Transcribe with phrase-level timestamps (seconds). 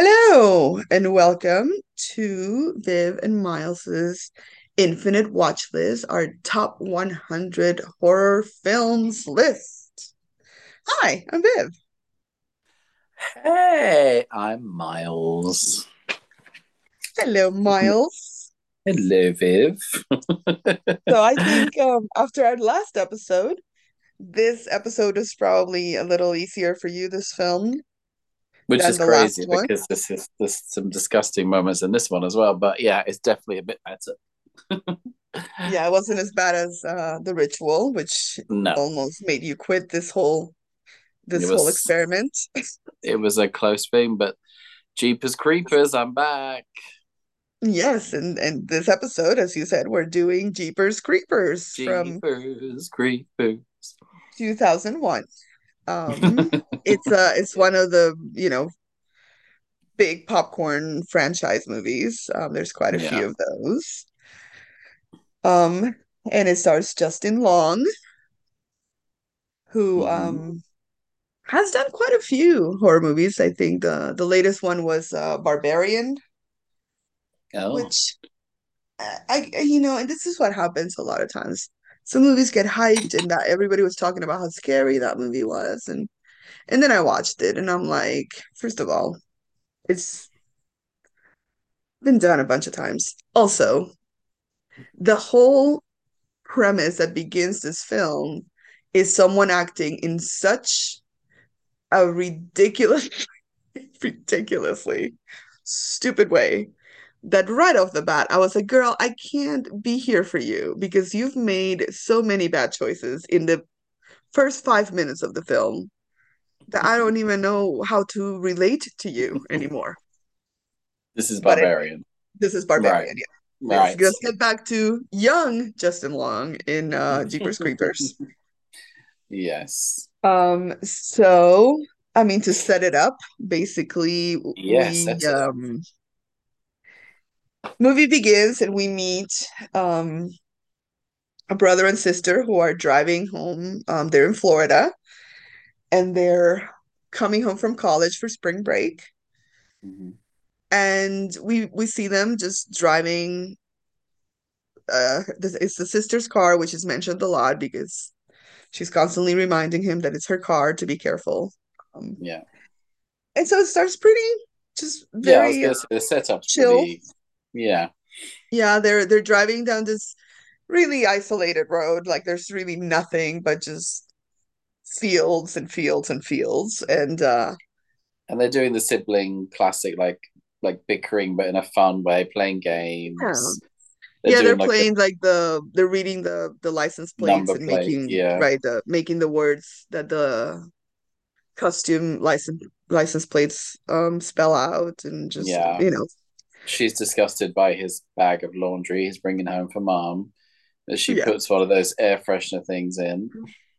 [0.00, 1.72] Hello and welcome
[2.12, 4.30] to Viv and Miles's
[4.76, 10.14] Infinite Watch List, our top 100 horror films list.
[10.86, 11.70] Hi, I'm Viv.
[13.42, 15.88] Hey, I'm Miles.
[17.16, 18.52] Hello, Miles.
[18.84, 19.80] Hello, Viv.
[19.80, 23.60] So I think um, after our last episode,
[24.20, 27.80] this episode is probably a little easier for you, this film,
[28.68, 32.54] Which is crazy because this is there's some disgusting moments in this one as well.
[32.54, 34.94] But yeah, it's definitely a bit better.
[35.70, 39.90] Yeah, it wasn't as bad as uh, The Ritual, which No, almost made you quit
[39.90, 40.54] this whole
[41.26, 42.36] this whole experiment.
[43.02, 44.36] it was a close thing, but
[44.96, 46.64] Jeepers Creepers, I'm back.
[47.60, 53.58] Yes, and and this episode, as you said, we're doing Jeepers Creepers from Jeepers Creepers.
[54.38, 55.24] 2001.
[55.88, 56.50] Um,
[56.84, 58.70] it's uh it's one of the, you know,
[59.98, 62.30] big popcorn franchise movies.
[62.34, 64.06] Um, there's quite a few of those.
[65.44, 65.94] Um,
[66.30, 67.84] and it stars Justin Long,
[69.70, 70.62] who hmm um
[71.44, 73.40] has done quite a few horror movies.
[73.40, 76.16] I think the the latest one was uh Barbarian,
[77.54, 78.16] Oh, which
[78.98, 81.70] I, I you know, and this is what happens a lot of times.
[82.08, 85.88] Some movies get hyped and that everybody was talking about how scary that movie was
[85.88, 86.08] and
[86.66, 89.18] and then I watched it and I'm like, first of all,
[89.90, 90.30] it's
[92.02, 93.14] been done a bunch of times.
[93.34, 93.90] Also,
[94.94, 95.82] the whole
[96.46, 98.46] premise that begins this film
[98.94, 101.00] is someone acting in such
[101.90, 103.10] a ridiculous
[104.02, 105.12] ridiculously
[105.62, 106.70] stupid way
[107.24, 110.76] that right off the bat, I was like, girl, I can't be here for you
[110.78, 113.62] because you've made so many bad choices in the
[114.32, 115.90] first five minutes of the film
[116.68, 119.96] that I don't even know how to relate to you anymore.
[121.14, 122.04] this is Barbarian.
[122.38, 123.16] this is Right, Barbarian.
[123.16, 123.24] Yeah.
[123.60, 124.00] Right.
[124.00, 128.14] let's get back to young Justin Long in uh, Jeepers Creepers.
[129.28, 130.08] Yes.
[130.22, 131.76] Um, so
[132.14, 135.82] I mean to set it up, basically Yeah, we it um
[137.78, 140.30] movie begins and we meet um
[141.50, 143.80] a brother and sister who are driving home.
[143.88, 144.90] Um, they're in Florida
[145.90, 146.70] and they're
[147.10, 149.02] coming home from college for spring break.
[149.84, 150.14] Mhm.
[150.70, 153.56] And we we see them just driving.
[154.90, 155.22] Uh,
[155.60, 158.12] it's the sister's car, which is mentioned a lot because
[158.70, 161.52] she's constantly reminding him that it's her car to be careful.
[161.94, 162.42] Um, Yeah.
[163.36, 164.20] and so it starts pretty
[164.76, 166.78] just Yeah, I was very gonna say the setup's chill.
[166.78, 167.02] pretty
[167.52, 167.88] yeah.
[168.50, 170.14] Yeah, they're they're driving down this
[170.68, 172.06] really isolated road.
[172.06, 174.06] Like there's really nothing but just
[174.86, 176.82] fields and fields and fields.
[176.88, 177.54] And uh
[178.28, 180.20] And they're doing the sibling classic, like
[180.62, 182.62] like bickering, but in a fun way, playing
[183.20, 183.32] yeah.
[183.32, 183.60] games.
[184.22, 187.88] They're Yeah, they're like playing like the they're reading the the license plates and plate.
[187.88, 190.68] making Yeah, right the making the words that the
[191.56, 195.80] costume license license plates um spell out and just yeah.
[195.80, 196.06] you know
[196.68, 200.32] She's disgusted by his bag of laundry he's bringing home for mom.
[200.88, 203.32] That she yeah puts one of those air freshener things in.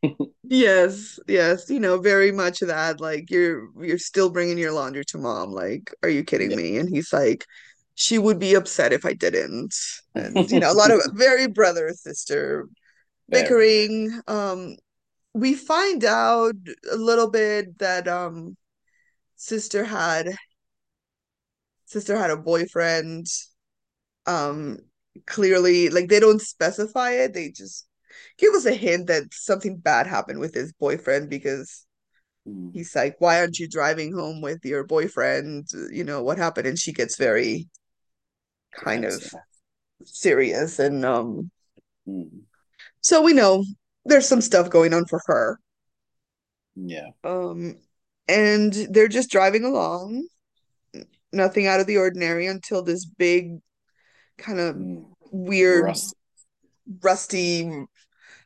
[0.44, 5.18] yes yes you know very much that like you're you're still bringing your laundry to
[5.18, 6.56] mom like are you kidding Yeah.
[6.56, 7.46] me and he's like
[7.96, 9.76] she would be upset if I didn't
[10.16, 12.68] and you know a lot of very brother sister
[13.30, 14.78] bickering um
[15.34, 16.56] we find out
[16.92, 18.58] a little bit that um
[19.38, 20.30] sister had
[21.90, 23.28] sister had a boyfriend
[24.26, 24.78] um
[25.26, 27.88] clearly like they don't specify it they just
[28.38, 31.86] give us a hint that something bad happened with his boyfriend because
[32.48, 35.68] Mm, he's like why aren't you driving home with your boyfriend?
[35.92, 36.68] You know what happened?
[36.68, 37.68] And she gets very
[38.74, 39.24] kind of
[40.06, 41.52] serious and um
[42.08, 42.48] Mm,
[43.02, 43.64] so we know
[44.06, 45.60] there's some stuff going on for her.
[46.76, 47.12] Yeah.
[47.24, 47.76] um
[48.28, 50.28] and they're just driving along
[51.34, 53.60] nothing out of the ordinary until this big
[54.38, 54.78] kind of
[55.32, 56.16] weird Rust
[57.02, 57.86] rusty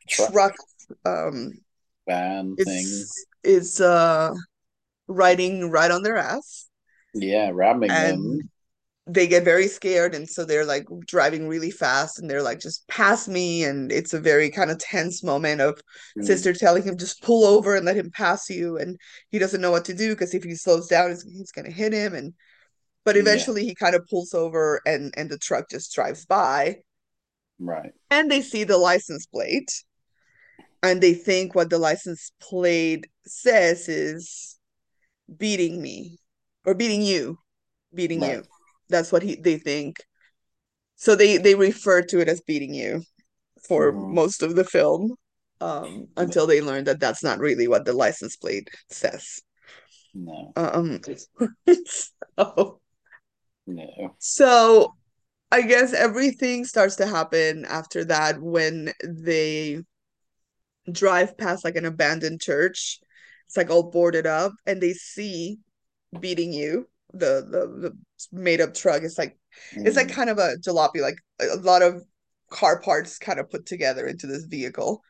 [0.08, 0.54] truck truck
[1.04, 1.52] um
[2.06, 3.10] van thing.
[3.10, 4.32] is is uh
[5.08, 6.68] riding right on their ass
[7.14, 8.50] Yeah, ramming and them.
[9.06, 12.88] they get very scared and so they're like driving really fast and they're like just
[12.88, 15.80] pass me and it's a very kind of tense moment of
[16.16, 18.98] Mm, sister telling him just pull over and let him pass you and
[19.30, 21.72] he doesn't know what to do because if he slows down he's, he's going to
[21.72, 22.34] hit him and
[23.04, 26.76] but yeah, eventually he kind of pulls over and and the truck just drives by
[27.58, 27.92] right.
[28.10, 29.84] and they see the license plate
[30.82, 34.58] and they think what the license plate says is
[35.38, 36.18] beating me
[36.64, 37.38] or beating you
[37.94, 38.38] beating Right.
[38.38, 38.44] you.
[38.88, 39.96] That's what he they think.
[40.96, 43.02] So they they refer to it as beating you
[43.66, 44.12] for Mhm.
[44.14, 45.14] most of the film,
[45.60, 49.40] um, until they learn that that's not really what the license plate says.
[50.14, 50.52] No.
[50.56, 51.00] Um,
[52.38, 52.80] so,
[53.66, 54.16] No.
[54.18, 54.94] so
[55.52, 59.82] I guess everything starts to happen after that when they
[60.90, 63.00] drive past like an abandoned church.
[63.46, 65.58] It's like all boarded up, and they see
[66.18, 66.88] beating you.
[67.12, 67.98] The the, the
[68.32, 69.02] made up truck.
[69.02, 69.36] It's like
[69.72, 70.14] it's like Mm.
[70.14, 72.02] kind of a jalopy, like a lot of
[72.50, 75.02] car parts kind of put together into this vehicle.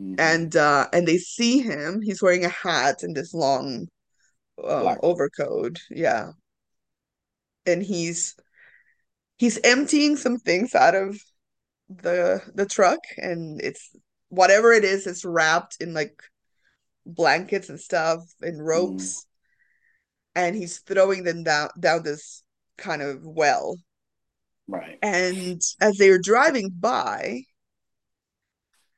[0.00, 0.16] Mhm.
[0.18, 2.00] And uh and they see him.
[2.02, 3.88] He's wearing a hat and this long
[4.64, 5.80] um overcoat.
[5.90, 6.32] Yeah.
[7.66, 8.36] And he's
[9.38, 11.20] he's emptying some things out of
[11.88, 13.90] the the truck and it's
[14.28, 16.22] whatever it is, it's wrapped in like
[17.04, 18.64] blankets and stuff and Mm.
[18.64, 19.26] ropes
[20.34, 22.42] and he's throwing them down down this
[22.76, 23.76] kind of well.
[24.68, 24.98] Right.
[25.02, 27.42] And as they are driving by,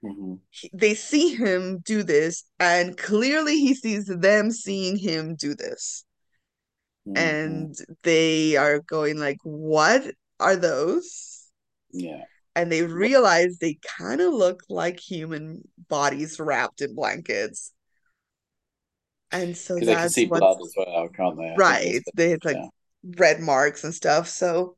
[0.02, 0.40] Mhm.
[0.50, 6.04] he- they see him do this, and clearly he sees them seeing him do this.
[7.08, 7.72] Mhm.
[7.72, 11.50] And they are going like, "What are those?"
[11.92, 12.24] Yeah.
[12.54, 17.72] And they realize they kind of look like human bodies wrapped in blankets.
[19.30, 21.44] And so Because they can see blood as well, can't they?
[21.44, 22.02] I right.
[22.14, 22.68] They had like yeah.
[23.18, 24.28] red marks and stuff.
[24.28, 24.76] So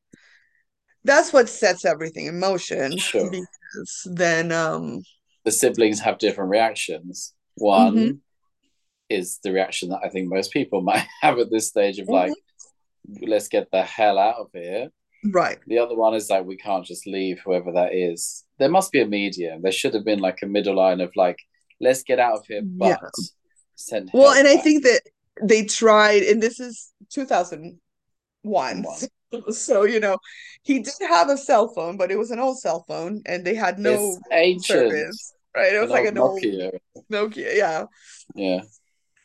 [1.05, 3.31] that's what sets everything in motion Sure.
[3.31, 5.03] because then um
[5.45, 7.35] The siblings have different reactions.
[7.57, 8.21] One Mhm.
[9.11, 12.33] Is the reaction that I think most people might have at this stage of like,
[12.33, 13.25] mm-hmm.
[13.29, 14.89] let's get the hell out of here.
[15.25, 15.59] right.
[15.67, 18.45] The other one is like, we can't just leave whoever that is.
[18.59, 19.63] There must be a medium.
[19.63, 21.39] There should have been like a middle line of like,
[21.81, 22.97] let's get out of here, Yeah.
[23.01, 23.11] but
[23.75, 25.01] send Well, and I think that
[25.43, 27.79] they tried, and this is 2001.
[28.43, 28.85] One.
[29.51, 30.17] So, you know,
[30.65, 33.55] he did have a cell phone, but it was an old cell phone, and they
[33.55, 34.91] had no It's ancient.
[34.91, 35.73] service, right?
[35.73, 36.71] It was An like old an old Nokia.
[37.13, 37.85] Nokia, yeah.
[38.35, 38.61] Yeah,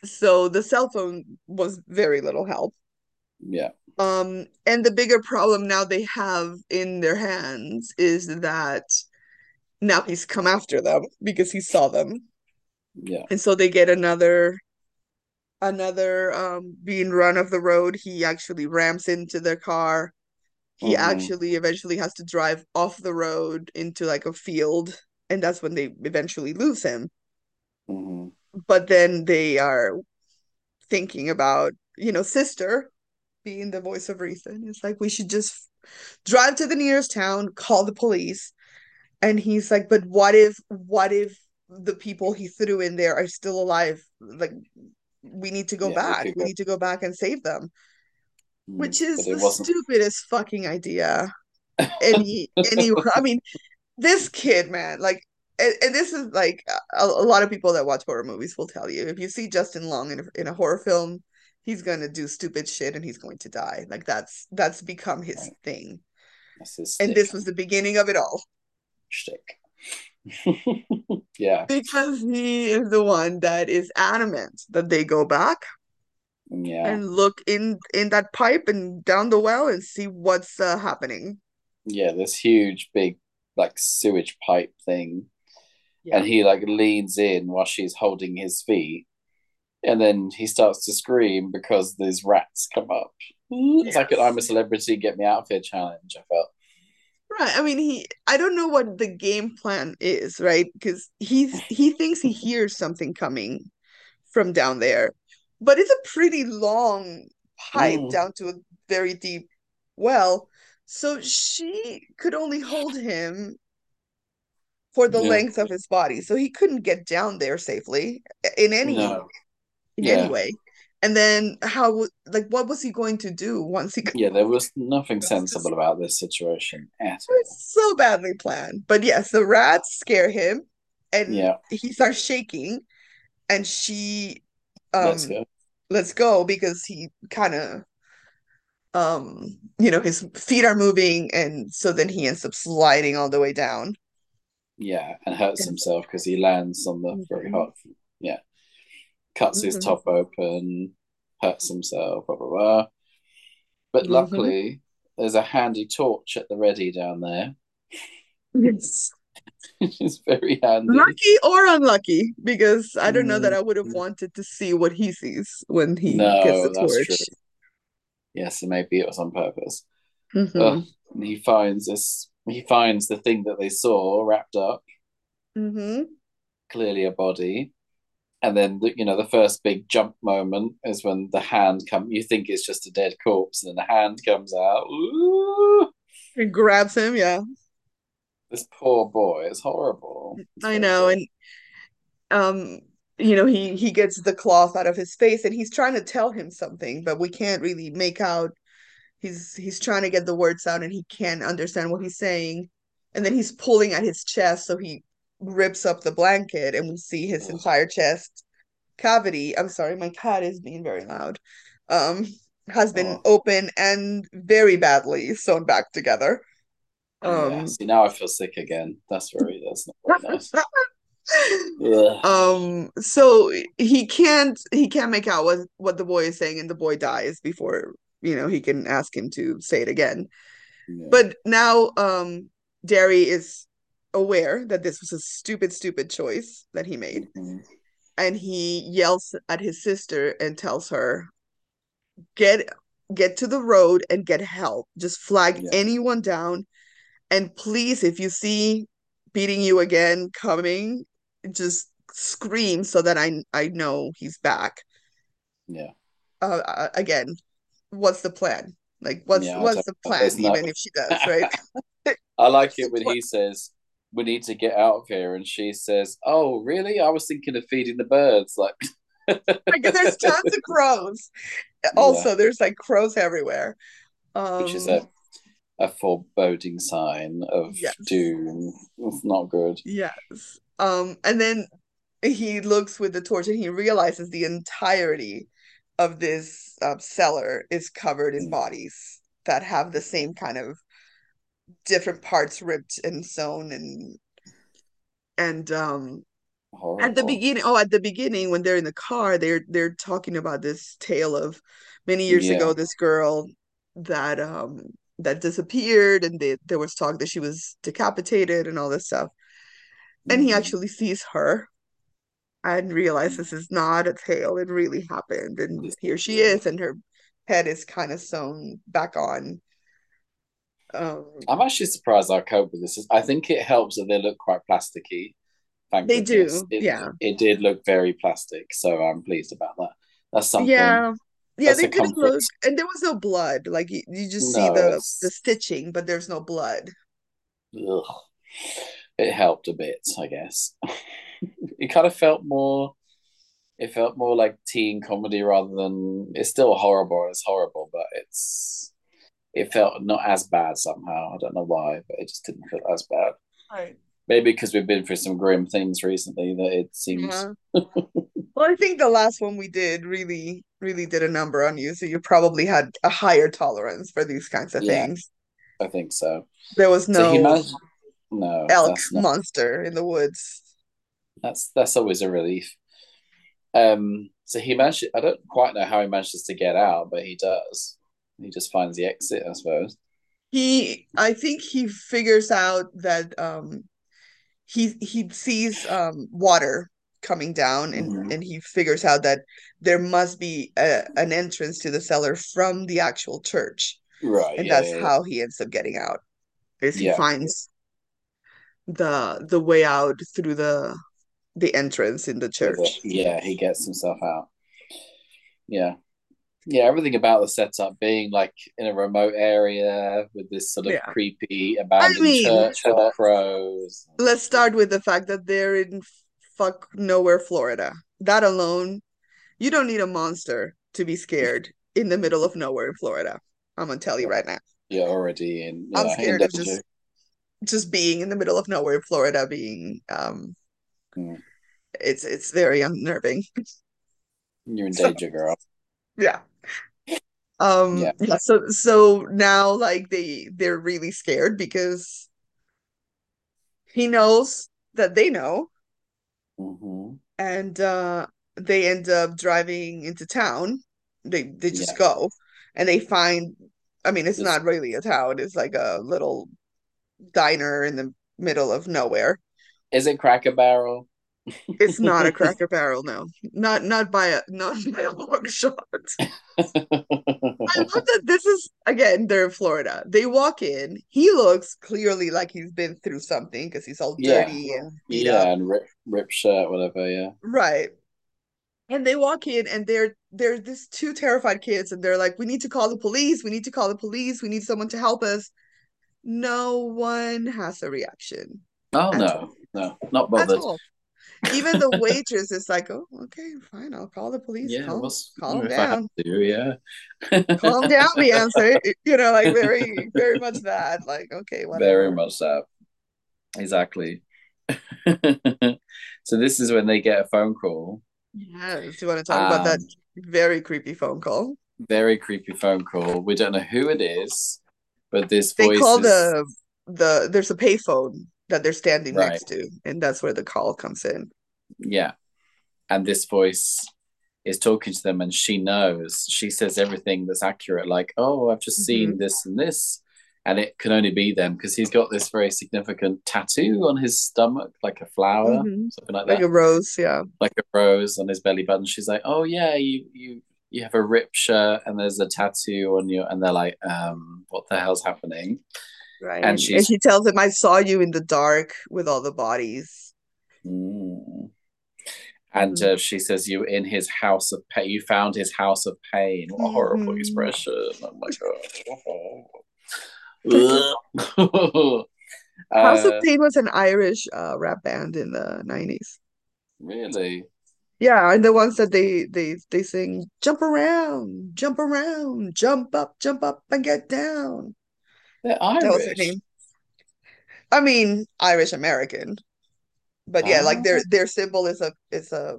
[0.06, 2.74] So the cell phone was very little help.
[3.40, 8.84] yeah, Um, and the bigger problem now they have in their hands is that
[9.80, 12.28] now he's come after them because he saw them.
[12.94, 13.26] yeah.
[13.30, 14.58] And so they get another
[15.60, 17.96] another um being run off the road.
[18.02, 20.12] He actually ramps into their car.
[20.76, 20.96] He Mhm.
[20.96, 25.00] actually eventually has to drive off the road into like a field,
[25.30, 27.10] and that's when they eventually lose him.
[27.88, 28.28] hmm
[28.66, 29.92] But then they are
[30.90, 32.90] thinking about, you know, sister
[33.44, 34.64] being the voice of reason.
[34.68, 35.68] It's like we should just
[36.24, 38.52] drive to the nearest town, call the police.
[39.22, 41.38] And he's like, but what if what if
[41.68, 44.02] the people he threw in there are still alive?
[44.20, 44.52] Like
[45.22, 46.32] we need to go Yeah, back.
[46.36, 47.70] We need to go back and save them.
[48.76, 49.70] Which is the wasn't.
[49.70, 51.32] stupidest fucking idea.
[52.02, 53.40] Any any I mean,
[53.98, 55.22] this kid, man, like
[55.58, 56.64] and, and this is like
[56.98, 59.48] a, a lot of people that watch horror movies will tell you if you see
[59.48, 61.22] Justin Long in a, in a horror film,
[61.64, 63.86] he's gonna do stupid shit and he's going to die.
[63.88, 65.56] Like that's that's become his Right.
[65.64, 66.00] thing.
[66.60, 68.42] His And this was the beginning of it all
[69.08, 69.58] shtick.
[71.38, 75.64] yeah, because he is the one that is adamant that they go back
[76.50, 80.78] yeah, and look in in that pipe and down the well and see what's uh,
[80.78, 81.38] happening.
[81.86, 82.12] yeah.
[82.12, 83.18] This huge, big,
[83.56, 85.26] like sewage pipe thing,
[86.06, 86.18] Yeah.
[86.18, 89.06] and he like leans in while she's holding his feet,
[89.82, 93.12] and then he starts to scream because these rats come up.
[93.50, 96.16] It's like an "I'm a celebrity, get me out of here" challenge.
[96.16, 96.50] I felt.
[97.38, 97.56] Right.
[97.58, 100.66] I mean, he I don't know what the game plan is, right?
[100.72, 103.70] Because he's he thinks he hears something coming
[104.32, 105.12] from down there.
[105.60, 107.26] But it's a pretty long
[107.72, 108.10] pipe Mm.
[108.12, 108.54] down to a
[108.88, 109.48] very deep
[109.96, 110.48] well.
[110.86, 113.56] So she could only hold him
[114.96, 115.28] for the Yeah.
[115.28, 116.22] length of his body.
[116.22, 118.24] So he couldn't get down there safely
[118.58, 119.28] in any No,
[119.98, 120.14] in Yeah.
[120.18, 120.56] any way.
[121.02, 124.70] And then how like what was he going to do once he yeah, there was
[124.76, 127.42] nothing sensible about this situation at all.
[127.44, 128.84] So badly planned.
[128.86, 130.62] But yes, the rats scare him
[131.12, 132.80] and Yeah, he starts shaking
[133.48, 134.42] and she
[134.94, 135.44] um let's go.
[135.90, 137.84] lets go because he kind of
[138.94, 143.28] um you know his feet are moving and so then he ends up sliding all
[143.28, 143.94] the way down.
[144.78, 147.52] Yeah, and hurts himself because he lands on the very Mhm.
[147.52, 147.72] hard.
[148.20, 148.40] Yeah,
[149.34, 149.84] cuts his Mhm.
[149.84, 150.96] top open,
[151.40, 152.26] hurts himself.
[152.26, 152.86] Blah blah blah.
[153.92, 154.10] But Mhm.
[154.10, 154.80] luckily,
[155.16, 157.56] there's a handy torch at the ready down there,
[158.52, 159.10] Yes.
[159.78, 160.92] which is very handy.
[160.96, 163.94] Lucky or unlucky, because I don't know that I would have Mhm.
[163.94, 167.20] wanted to see what he sees when he No, gets the torch.
[168.34, 169.86] Yeah, so maybe it was on purpose.
[170.34, 170.82] Mm-hmm.
[171.14, 172.28] And he finds this.
[172.48, 174.82] He finds the thing that they saw wrapped up,
[175.56, 176.02] Mm-hmm.
[176.70, 177.72] clearly a body.
[178.42, 182.10] And then the, you know the first big jump moment is when the hand come.
[182.10, 184.86] You think it's just a dead corpse, and then the hand comes out.
[184.90, 185.90] Ooh,
[186.36, 187.40] It grabs him, yeah.
[188.50, 190.36] this poor boy is horrible.
[190.56, 191.08] It's I know.
[191.08, 191.26] And
[192.30, 192.80] um,
[193.18, 196.02] you know, he he gets the cloth out of his face and he's trying to
[196.04, 198.52] tell him something, but we can't really make out
[199.20, 202.68] he's he's trying to get the words out and he can't understand what he's saying.
[203.14, 205.02] And then he's pulling at his chest, so he
[205.40, 208.44] rips up the blanket and we see his entire chest
[208.98, 209.56] cavity.
[209.56, 211.38] I'm sorry, my cat is being very loud.
[211.88, 212.26] Um,
[212.68, 216.42] has been oh, open and very badly sewn back together.
[217.22, 217.30] yeah.
[217.30, 218.98] Um, See, now I feel sick again.
[219.08, 219.62] That's very.
[219.66, 220.52] That's not very nice.
[221.84, 222.24] Ugh.
[222.24, 226.70] um, so he can't he can't make out what what the boy is saying, and
[226.70, 227.94] the boy dies before
[228.26, 230.28] you know he can ask him to say it again.
[230.88, 231.06] Yeah.
[231.10, 232.50] But now, um,
[232.84, 233.66] Darry is
[234.12, 237.64] aware that this was a stupid, stupid choice that he made, Mhm.
[238.18, 241.28] and he yells at his sister and tells her,
[242.34, 242.68] "Get
[243.14, 244.88] get to the road and get help.
[244.98, 245.70] Just flag Yeah.
[245.72, 246.66] anyone down,
[247.30, 248.86] and please, if you see
[249.32, 251.06] beating you again coming,
[251.52, 254.82] just scream so that I I know he's back."
[255.68, 255.92] Yeah.
[256.40, 257.36] Uh, uh, again,
[257.90, 258.76] what's the plan?
[259.00, 259.58] Like, what's Yeah.
[259.60, 260.30] What's the plan?
[260.38, 261.50] Even if she does, right?
[262.38, 263.70] I like it when he says,
[264.12, 267.00] "We need to get out of here," and she says, "Oh, really?
[267.00, 268.74] I was thinking of feeding the birds." Like,
[269.68, 271.30] Like, there's tons of crows.
[271.84, 273.76] yeah, Also, there's like crows everywhere.
[274.56, 275.08] which is Um, a
[275.80, 278.72] a foreboding sign of yes, doom.
[278.98, 279.80] It's not good.
[279.84, 280.58] yes.
[280.78, 281.66] Um, and then
[282.22, 285.48] he looks with the torch and he realizes the entirety
[285.98, 290.78] of this uh, cellar is covered in bodies that have the same kind of
[291.86, 294.18] different parts ripped and sewn and
[295.38, 296.22] and um
[297.00, 300.36] at the beginning oh at the beginning when they're in the car they're they're talking
[300.36, 301.60] about this tale of
[302.06, 303.46] many years ago this girl
[303.96, 304.80] that um
[305.18, 309.28] that disappeared and they, there was talk that she was decapitated and all this stuff.
[310.28, 311.68] And he hmm actually sees her
[312.66, 316.80] and realize this is not a tale it really happened and here she is and
[316.80, 316.96] her
[317.48, 319.60] head is kind of sewn back on
[320.94, 323.04] um I'm actually surprised I cope with this.
[323.10, 325.34] I think it helps that they look quite plasticky.
[325.90, 326.62] Thank they goodness.
[326.62, 329.90] do It yeah it did look very plastic, so I'm pleased about that.
[330.32, 330.72] That's something.
[330.72, 331.12] yeah
[331.58, 334.68] yeah they a didn't look and there was no blood like you, you just see
[334.68, 336.90] No, the the it's stitching but there's no blood
[337.88, 338.04] ugh.
[339.18, 340.74] It helped a bit, I guess.
[341.78, 342.94] It kind of felt more.
[343.78, 346.32] It felt more like teen comedy rather than.
[346.34, 347.28] It's still horrible.
[347.30, 348.92] It's horrible, but it's.
[349.54, 351.34] It felt not as bad somehow.
[351.34, 353.32] I don't know why, but it just didn't feel as bad.
[353.72, 353.96] right
[354.28, 357.34] Maybe because we've been through some grim things recently that it seems.
[357.34, 358.02] yeah uh-huh.
[358.54, 361.94] well i think the last one we did really really did a number on you
[361.94, 365.30] so you probably had a higher tolerance for these kinds of Yeah, things
[365.80, 366.46] I think so.
[366.76, 367.74] there was So no managed.
[368.30, 369.22] No, elk not.
[369.22, 370.62] monster in the woods
[371.46, 372.74] That's that's always a relief.
[373.74, 375.04] Um, so he managed.
[375.14, 377.96] I don't quite know how he manages to get out, but he does.
[378.38, 379.96] He just finds the exit, I suppose.
[380.52, 383.82] he i think he figures out that um
[384.64, 386.88] he he sees um water
[387.28, 388.32] coming down and Mhm.
[388.32, 389.40] and he figures out that
[389.86, 393.82] there must be a, an entrance to the cellar from the actual church
[394.22, 394.56] Right.
[394.58, 394.74] and Yeah.
[394.80, 394.92] that's.
[394.94, 395.00] Yeah.
[395.06, 396.20] how he ends up getting out
[396.80, 397.16] is he Yeah.
[397.16, 397.68] finds
[398.86, 400.96] the the way out through the
[401.56, 403.40] the entrance in the church Yeah.
[403.40, 404.48] He gets himself out.
[405.66, 405.94] Yeah.
[406.66, 406.82] Yeah.
[406.84, 411.00] Everything about the setup being like in a remote area with this sort of yeah
[411.12, 414.06] creepy i abandoned mean church with the crows.
[414.18, 416.02] let's start with the fact that they're in
[416.58, 419.00] fuck nowhere florida that alone
[419.58, 423.38] you don't need a monster to be scared in the middle of nowhere in florida
[423.76, 424.46] i'm gonna tell you Right.
[424.46, 424.58] now
[424.88, 425.90] You're already in.
[425.94, 426.06] i'm.
[426.06, 426.82] In scared of just
[427.64, 430.56] just being in the middle of nowhere in florida being um
[431.16, 431.42] Mm.
[432.00, 433.42] it's it's very unnerving
[434.66, 435.56] You're in so danger, girl.
[436.18, 436.40] yeah
[437.58, 438.12] um Yeah.
[438.20, 442.28] yeah so so now like they they're really scared because
[443.86, 445.70] he knows that they know
[446.58, 450.80] hmm and uh they end up driving into town
[451.24, 451.96] they they just Yeah.
[451.96, 452.30] go
[452.74, 453.54] and they find
[454.04, 456.48] i mean it's This not really a town it's like a little
[457.32, 459.38] diner in the middle of nowhere
[459.92, 461.08] is it Cracker Barrel?
[461.78, 463.28] It's not a Cracker Barrel, no.
[463.52, 465.76] Not not by a not by a long shot.
[467.68, 470.02] I love that this is again, they're in Florida.
[470.06, 474.44] They walk in, he looks clearly like he's been through something because he's all Yeah,
[474.46, 475.48] dirty and beat yeah, up.
[475.52, 477.08] and rip rip shirt, whatever.
[477.10, 477.30] Yeah.
[477.42, 477.90] Right.
[478.88, 482.46] And they walk in and they're they're these two terrified kids and they're like, We
[482.46, 484.98] need to call the police, we need to call the police, we need someone to
[484.98, 485.50] help us.
[486.24, 488.62] No one has a reaction
[488.92, 489.26] Oh no.
[489.26, 489.54] all.
[489.76, 490.58] No, no, not At bothered.
[490.58, 490.78] all.
[491.54, 494.70] Even the waitress is like, Oh, okay, fine, I'll call the police.
[494.70, 495.02] Yeah, Calm
[495.40, 496.08] calm if I have down.
[496.18, 496.74] to, yeah.
[497.56, 498.78] Calm down, Beyonce.
[499.04, 501.06] You know, like very, very much that.
[501.06, 501.84] Like, okay, whatever.
[501.84, 502.64] Very much that.
[503.58, 504.22] Exactly.
[506.24, 508.02] So this is when they get a phone call.
[508.34, 509.00] Yes.
[509.00, 511.56] You want to talk about that Um, very creepy phone call?
[511.78, 513.20] very creepy phone call.
[513.20, 514.60] We don't know who it is,
[515.10, 516.46] but this They voice call is the
[516.86, 519.30] the there's a payphone that they're standing right.
[519.30, 521.30] next to, and that's where the call comes in.
[521.78, 522.12] Yeah.
[522.90, 523.86] And this voice
[524.44, 526.26] is talking to them and she knows.
[526.28, 530.02] She says everything that's accurate, like, oh, I've just hmm seen this and this.
[530.46, 534.20] And it can only be them because he's got this very significant tattoo on his
[534.20, 536.34] stomach, like a flower, hmm something like that.
[536.34, 537.22] Like a rose, yeah.
[537.40, 538.86] like a rose on his belly button.
[538.86, 542.96] She's like, "Oh yeah, you you you have a rip shirt and there's a tattoo
[542.98, 545.60] on you," and they're like, "Um, what the hell's happening?"
[546.20, 546.42] Right.
[546.42, 550.14] And And she tells him, I saw you in the dark with all the bodies.
[550.64, 551.50] mm.
[552.52, 554.88] and hmm uh, she says, "You in his house of pain.
[554.90, 556.48] You found his house of pain.
[556.50, 557.74] What a horrible hmm expression!
[558.02, 558.68] Oh my god."
[562.80, 566.20] House of uh, Pain was an Irish uh, rap band in the 90s.
[566.80, 567.46] really?
[567.98, 573.18] Yeah, and the ones that they they they sing jump around, jump around, jump up,
[573.20, 574.74] jump up and get down.
[575.46, 576.30] They're That Irish.
[577.70, 579.36] I mean, Irish American.
[580.26, 582.58] But yeah, like their Oh, their symbol is a is a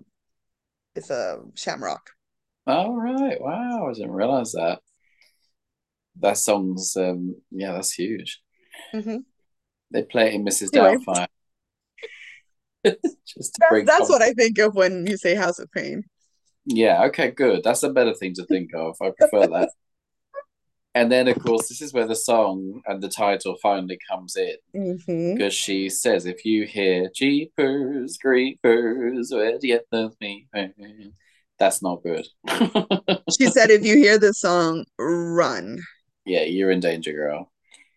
[0.95, 2.09] is a shamrock.
[2.65, 3.39] all right.
[3.41, 4.79] Wow, I didn't realize that.
[6.21, 8.41] That song's um yeah, that's huge.
[8.93, 9.17] Mm-hmm.
[9.91, 10.73] They play it in Mrs.
[10.73, 11.27] Anyway, Doubtfire
[13.25, 14.21] just to bring that's what.
[14.21, 16.03] I think of when you say House of Pain.
[16.65, 17.65] Yeah, okay, good.
[17.65, 18.95] That's a better thing to think of.
[19.01, 19.71] I prefer that.
[20.95, 24.55] And then, of course, this is where the song and the title finally comes in
[24.75, 25.35] mm-hmm.
[25.35, 30.47] because she says, "If you hear Jeepers Creepers, where do you get me?"
[31.59, 32.27] That's not good.
[33.37, 35.79] She said, if you hear this song, run.
[36.25, 37.51] yeah, you're in danger, girl.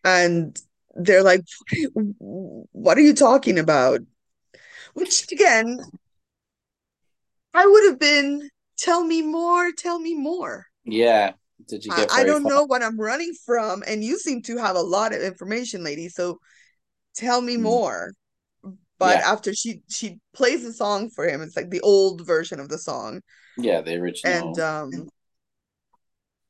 [0.04, 0.60] And
[0.96, 1.42] they're like,
[1.92, 4.00] what are you talking about?
[4.94, 5.78] Which again,
[7.54, 10.66] I would have been, tell me more, tell me more.
[10.84, 11.32] Yeah.
[11.68, 12.52] Did you I, get I very don't far?
[12.52, 16.08] know what I'm running from, and you seem to have a lot of information, lady.
[16.08, 16.38] So
[17.16, 18.14] tell me Mm, more.
[18.98, 22.60] But Yeah, after she she plays the song for him, it's like the old version
[22.60, 23.22] of the song,
[23.56, 24.24] yeah, the original.
[24.24, 25.08] and um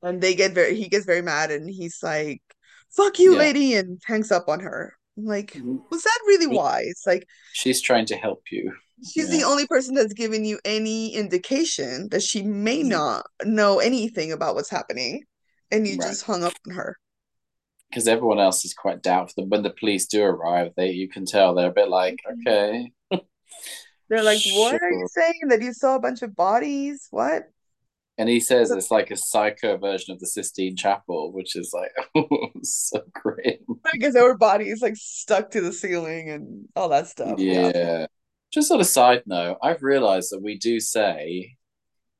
[0.02, 2.42] and they get very he gets very mad, and he's like,
[2.90, 3.38] "Fuck you, Yeah.
[3.38, 4.94] lady," and hangs up on her.
[5.24, 5.82] Like, Mhm.
[5.90, 7.02] was that really wise?
[7.06, 8.74] Like, She's trying to help you.
[9.02, 13.78] she's the only person that's given you any indication that she may Mm, not know
[13.78, 15.24] anything about what's happening,
[15.70, 15.98] and you right.
[15.98, 16.96] just hung up on her.
[17.88, 19.46] Because everyone else is quite doubtful.
[19.46, 22.92] When the police do arrive, they you can tell they're a bit like, okay,
[24.08, 25.48] They're like, "What are you saying?
[25.48, 27.06] That you saw a bunch of bodies?
[27.10, 27.50] What?"
[28.20, 31.90] And he says it's like a psycho version of the Sistine Chapel, which is like,
[32.14, 33.62] oh, so great.
[33.94, 37.38] Because there were bodies like stuck to the ceiling and all that stuff.
[37.38, 37.72] Yeah.
[37.74, 38.06] Yeah.
[38.52, 41.56] Just on a side note, I've realized that we do say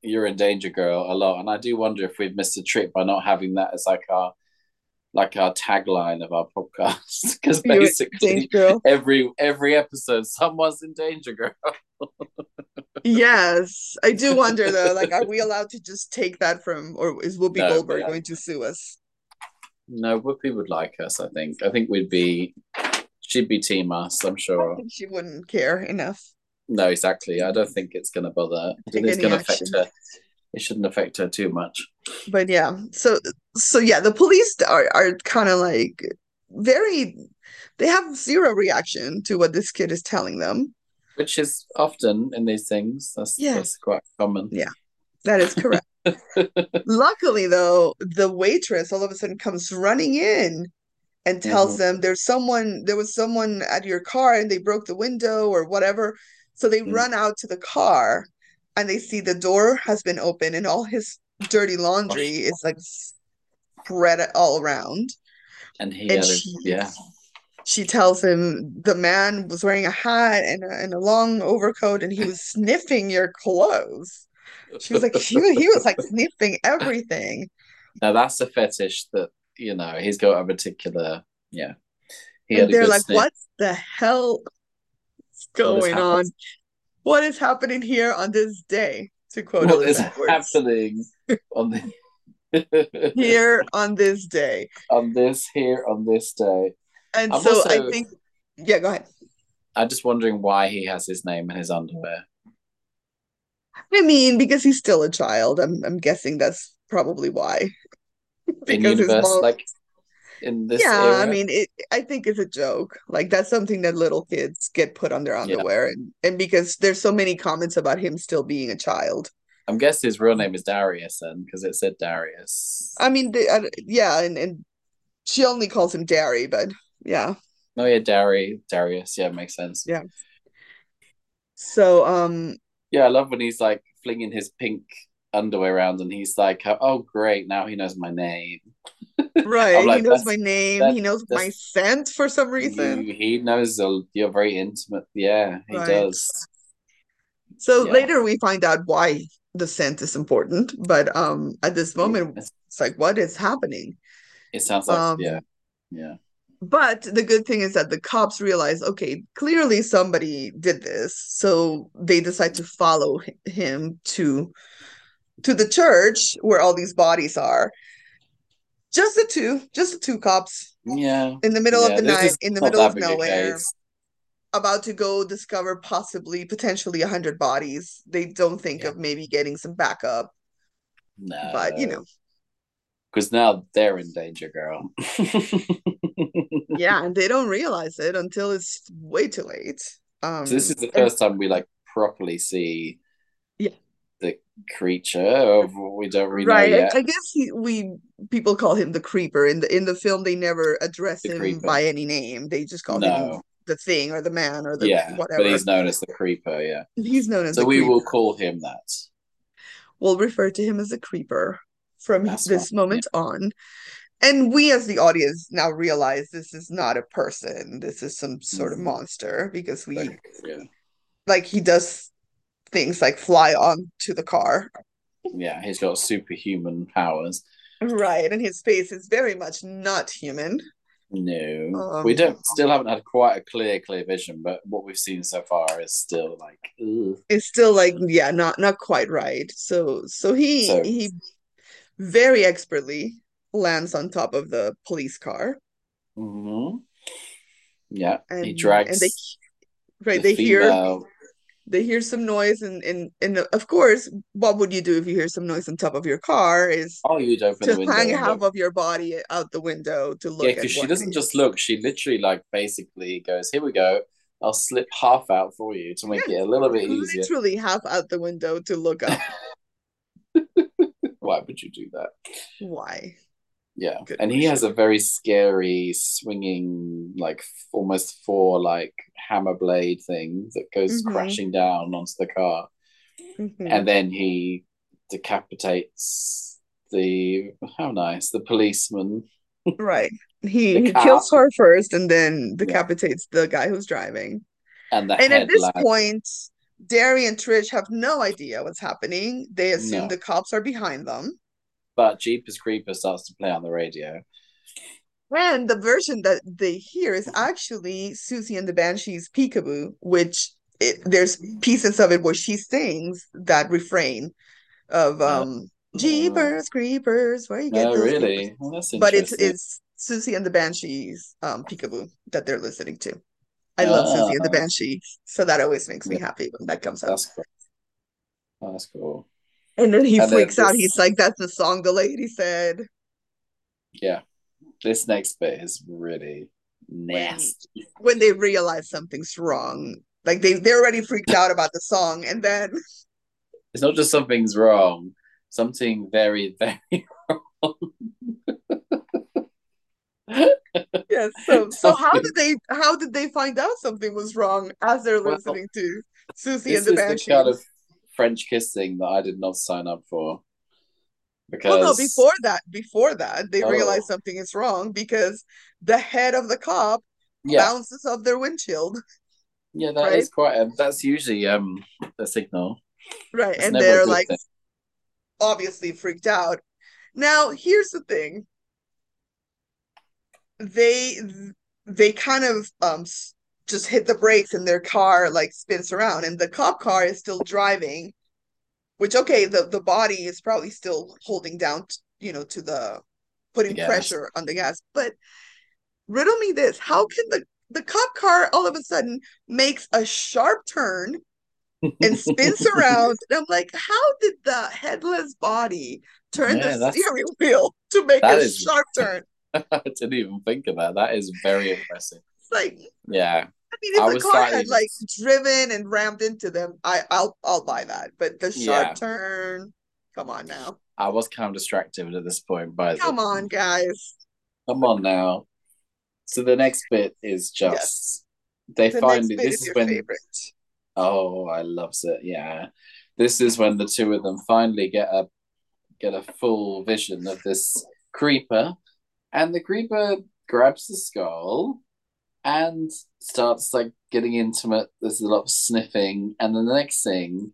[0.01, 2.91] you're in danger, girl, a lot, and I do wonder if we've missed a trick
[2.93, 4.33] by not having that as like our
[5.13, 7.37] like our tagline of our podcast.
[7.41, 8.49] Because basically
[8.85, 11.53] every every episode, someone's in danger, girl.
[13.03, 13.95] Yes.
[14.03, 17.39] I do wonder though, like, are we allowed to just take that from, or is
[17.39, 18.97] Whoopi No, Goldberg going to sue us?
[19.87, 21.19] no, Whoopi would like us.
[21.19, 21.63] I think.
[21.63, 22.53] I think we'd be.
[23.21, 24.23] She'd be team us.
[24.23, 24.75] I'm I sure.
[24.75, 26.21] think she wouldn't care enough
[26.67, 27.41] No, exactly.
[27.41, 28.75] I don't think it's going to bother.
[28.87, 29.87] I think it's going to affect her.
[30.53, 31.87] It shouldn't affect her too much.
[32.29, 33.19] But yeah, so
[33.55, 36.03] so yeah, the police are are kind of like
[36.49, 37.15] very,
[37.77, 40.73] they have zero reaction to what this kid is telling them.
[41.15, 43.13] which is often in these things.
[43.15, 43.55] That's Yeah.
[43.55, 44.49] that's quite common.
[44.51, 44.73] Yeah,
[45.25, 45.85] that is correct.
[46.85, 50.67] Luckily, though, the waitress all of a sudden comes running in
[51.25, 51.77] and tells Mhm.
[51.77, 55.65] them there's someone, there was someone at your car and they broke the window or
[55.65, 56.17] whatever.
[56.55, 56.93] So they Mm.
[56.93, 58.25] run out to the car
[58.75, 62.49] and they see the door has been open and all his dirty laundry oh.
[62.49, 65.09] is like spread all around.
[65.79, 66.89] And he And a she yeah.
[67.65, 72.03] she tells him the man was wearing a hat and a, and a long overcoat
[72.03, 74.27] and he was sniffing your clothes.
[74.79, 77.49] She was like, he, he was like sniffing everything.
[78.01, 81.73] Now that's a fetish that you know he's got a particular yeah.
[82.47, 83.15] He and they're like, sniff.
[83.15, 84.41] "What the hell
[85.33, 86.25] is going on?
[87.03, 91.05] What is happening here on this day?" To quote, what is happening
[91.55, 94.69] on the here on this day?
[94.89, 96.73] On this here on this day,
[97.15, 98.09] and I'm so also, I think,
[98.57, 99.07] yeah, go ahead.
[99.75, 102.25] I'm just wondering why he has his name in his underwear.
[103.93, 105.59] I mean, because he's still a child.
[105.59, 107.69] I'm I'm guessing that's probably why.
[108.67, 109.41] in universe, mom...
[109.41, 109.65] like
[110.41, 110.81] in this.
[110.81, 111.17] Yeah, era.
[111.17, 111.69] I mean, it.
[111.91, 112.97] I think it's a joke.
[113.07, 115.93] Like that's something that little kids get put on their underwear, yeah.
[115.93, 119.31] and and because there's so many comments about him still being a child.
[119.67, 122.93] I'm guessing his real name is Darius, then, because it said Darius.
[122.99, 124.65] I mean, the, uh, yeah, and and
[125.23, 126.69] she only calls him Darry, but
[127.05, 127.35] yeah.
[127.77, 129.17] Oh yeah, Darry, Darius.
[129.17, 129.85] Yeah, makes sense.
[129.87, 130.03] Yeah.
[131.55, 132.57] So um.
[132.91, 134.83] Yeah, I love when he's like flinging his pink
[135.33, 137.47] underwear around, and he's like, "Oh, great!
[137.47, 138.59] Now he knows my name."
[139.45, 139.85] Right.
[139.85, 140.93] like, he knows my name.
[140.93, 143.03] He knows my scent for some reason.
[143.03, 143.79] You, he knows
[144.13, 145.05] you're very intimate.
[145.13, 145.87] Yeah, he right.
[145.87, 146.47] does.
[147.57, 147.91] So yeah.
[147.91, 152.79] later we find out why the scent is important, but um, at this moment, it's
[152.79, 153.97] like, what is happening?
[154.53, 155.39] It sounds like um, yeah,
[155.91, 156.15] yeah.
[156.61, 161.89] But the good thing is that the cops realize, okay, clearly somebody did this, so
[161.95, 164.53] they decide to follow him to
[165.43, 167.71] to the church where all these bodies are.
[168.93, 170.75] Just the two, just the two cops.
[170.85, 171.35] Yeah.
[171.43, 173.57] In the middle yeah, of the night, in the middle of nowhere,
[174.53, 178.01] about to go discover possibly, potentially a hundred bodies.
[178.07, 178.89] They don't think yeah.
[178.89, 180.31] of maybe getting some backup.
[181.17, 181.49] No.
[181.53, 182.03] But you know.
[183.13, 184.89] Because now they're in danger, girl.
[186.69, 189.81] yeah, and they don't realize it until it's way too late.
[190.23, 192.99] Um, so this is the first time we like properly see
[194.21, 194.37] the
[194.77, 196.71] creature of we don't really right.
[196.71, 196.95] know yet.
[196.95, 197.95] I guess he, we
[198.29, 200.23] people call him the creeper in the in the film.
[200.23, 201.65] They never address the him creeper.
[201.65, 202.47] by any name.
[202.47, 203.33] They just call no.
[203.33, 205.43] him the thing or the man or the yeah, whatever.
[205.43, 206.61] But he's known as the creeper.
[206.61, 207.55] Yeah, he's known as.
[207.55, 207.89] So we creeper.
[207.89, 208.93] will call him that.
[209.99, 211.59] We'll refer to him as a creeper
[211.99, 213.19] from That's this moment yeah.
[213.19, 213.51] on.
[214.23, 217.79] And we as the audience now realize this is not a person.
[217.79, 218.85] This is some sort of mm-hmm.
[218.85, 219.97] monster because we
[220.45, 220.57] yeah.
[221.25, 222.10] like he does
[222.71, 224.71] things like fly onto the car.
[225.23, 227.43] Yeah, he's got superhuman powers.
[227.81, 230.59] Right, and his face is very much not human.
[231.13, 232.43] No, um, we don't.
[232.45, 235.93] Still haven't had quite a clear, clear vision, but what we've seen so far is
[235.93, 236.71] still like.
[236.79, 237.19] Ugh.
[237.27, 239.51] It's still like yeah, not not quite right.
[239.53, 241.11] So so he so, he
[241.99, 243.15] very expertly
[243.51, 245.57] lands on top of the police car.
[246.17, 246.77] Mm-hmm.
[247.89, 249.01] Yeah, and, he drags.
[249.01, 250.61] And they right, the they hear
[251.71, 255.15] they hear some noise and and and of course what would you do if you
[255.15, 257.93] hear some noise on top of your car is oh you'd open to the window.
[257.93, 261.33] hang half of your body out the window to look yeah because she doesn't just
[261.33, 264.01] look she literally like basically goes here we go
[264.43, 267.21] i'll slip half out for you to make yeah, it a little bit easier.
[267.21, 269.19] literally half out the window to look up.
[271.19, 272.09] Why would you do that?
[272.59, 273.15] Why
[273.75, 280.01] yeah Good and he has a very scary swinging like almost four like hammer blade
[280.05, 281.13] thing that goes mm-hmm.
[281.13, 282.67] crashing down onto the car
[283.39, 283.67] mm-hmm.
[283.67, 284.65] and then he
[285.09, 286.59] decapitates
[286.91, 289.23] the how nice the policeman
[289.79, 293.41] right he, he kills her first and then decapitates yeah.
[293.41, 294.43] the guy who's driving
[294.91, 296.27] and, and at this point
[296.87, 299.47] Darry and Trish have no idea what's happening.
[299.53, 300.07] They assume no.
[300.07, 301.37] the cops are behind them.
[302.01, 304.21] But Jeepers Creeper starts to play on the radio.
[305.29, 310.97] And the version that they hear is actually Siouxsie and the Banshees Peekaboo, which it,
[311.05, 314.31] there's pieces of it where she sings that refrain
[314.89, 315.43] of oh.
[315.43, 318.55] um uh, Jeepers Creepers, where you get oh, really?
[318.57, 323.21] Well, but it's it's Siouxsie and the Banshees um Peekaboo that they're listening to.
[323.77, 324.59] I love uh, Siouxsie and the ah.
[324.59, 327.09] Banshees, so that always makes me happy when that comes out.
[327.09, 328.71] That's cool.
[328.71, 329.27] that's cool.
[329.77, 330.71] And then he and freaks then this...
[330.73, 330.75] out.
[330.75, 332.85] He's like, "That's the song the lady said."
[333.93, 334.21] Yeah,
[334.83, 336.47] this next bit is really
[336.89, 337.69] nasty.
[337.73, 342.25] When, when they realize something's wrong, like they they're already freaked out about the song,
[342.25, 342.71] and then
[343.73, 345.13] it's not just something's wrong,
[345.49, 347.73] something very very wrong.
[351.09, 351.31] yes.
[351.45, 355.23] So so how did they how did they find out something was wrong as they're
[355.23, 356.01] well, listening to
[356.37, 357.27] Siouxsie and the Banshees?
[357.27, 357.61] Kind of
[358.21, 360.41] French kissing that I did not sign up for.
[361.49, 363.69] Because well, no, before that, before that, they oh.
[363.69, 365.43] realize something is wrong because
[365.81, 367.03] the head of the cop
[367.43, 368.97] Yeah, bounces off their windshield,
[369.73, 370.19] yeah, that right?
[370.19, 370.55] is quite.
[370.55, 371.83] A, that's usually um
[372.19, 372.79] a signal.
[373.33, 373.55] Right.
[373.55, 374.37] It's And they're like thing.
[375.39, 376.59] obviously freaked out.
[377.15, 378.47] Now, here's the thing.
[380.59, 381.17] They
[381.85, 383.05] they kind of um
[383.71, 387.19] just hit the brakes and their car like spins around and the cop car is
[387.19, 388.13] still driving,
[388.97, 391.87] which okay, the the body is probably still holding down,
[392.19, 393.01] you know, to the
[393.67, 394.81] The putting pressure on the gas.
[394.93, 395.13] But
[396.07, 400.05] riddle me this, how can the the cop car all of a sudden makes a
[400.05, 401.15] sharp turn
[402.01, 403.17] and spins around.
[403.29, 408.05] And I'm like, how did the headless body turn the Yeah, that's steering wheel to
[408.05, 408.67] make a is.
[408.67, 409.23] sharp turn?
[409.53, 410.95] I didn't even think of that.
[410.95, 412.21] That is very impressive.
[412.39, 416.21] It's like, Yeah, I mean, if I the was car had like driven and rammed
[416.21, 418.11] into them, I I'll I'll buy that.
[418.17, 419.73] But the sharp Yeah, turn,
[420.15, 420.77] come on now.
[420.97, 422.99] I was kind of distracted at this point by the.
[422.99, 424.15] Come on, guys.
[424.69, 425.45] Come on now.
[426.25, 427.81] So the next bit is Yes.
[427.81, 428.25] just
[428.75, 429.35] they The finally.
[429.35, 429.87] This is is when.
[429.87, 430.19] favorite.
[430.95, 432.19] Oh, I loves it.
[432.23, 432.67] Yeah,
[433.17, 435.27] this is when the two of them finally get a
[435.99, 438.73] get a full vision of this creeper,
[439.31, 441.81] and the creeper grabs the skull
[442.43, 444.89] and starts like getting intimate.
[445.01, 447.53] There's a lot of sniffing, and then the next thing,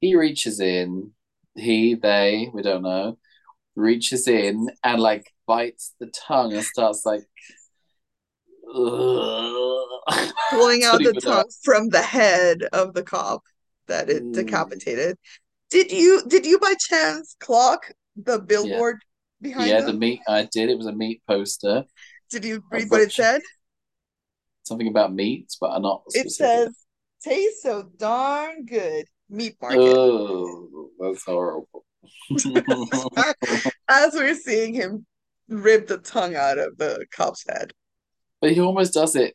[0.00, 1.12] he reaches in.
[1.54, 3.18] He, they, we don't know,
[3.76, 7.22] reaches in and like bites the tongue and starts like.
[10.50, 13.42] Pulling out the tongue from the head of the cop
[13.88, 15.16] that it Mm, decapitated.
[15.70, 18.98] Did you did you by chance clock the yeah, billboard
[19.40, 19.80] behind yeah.
[19.80, 20.70] The meat I did.
[20.70, 21.84] It was a meat poster,
[22.30, 23.40] Did you read what it said?
[24.66, 26.70] Something about meats, but I'm not It says,
[27.22, 31.84] "Tastes so darn good, meat market." Oh, that's horrible.
[33.88, 35.06] As we're seeing him
[35.48, 37.72] rip the tongue out of the cop's head.
[38.40, 39.34] But he almost does it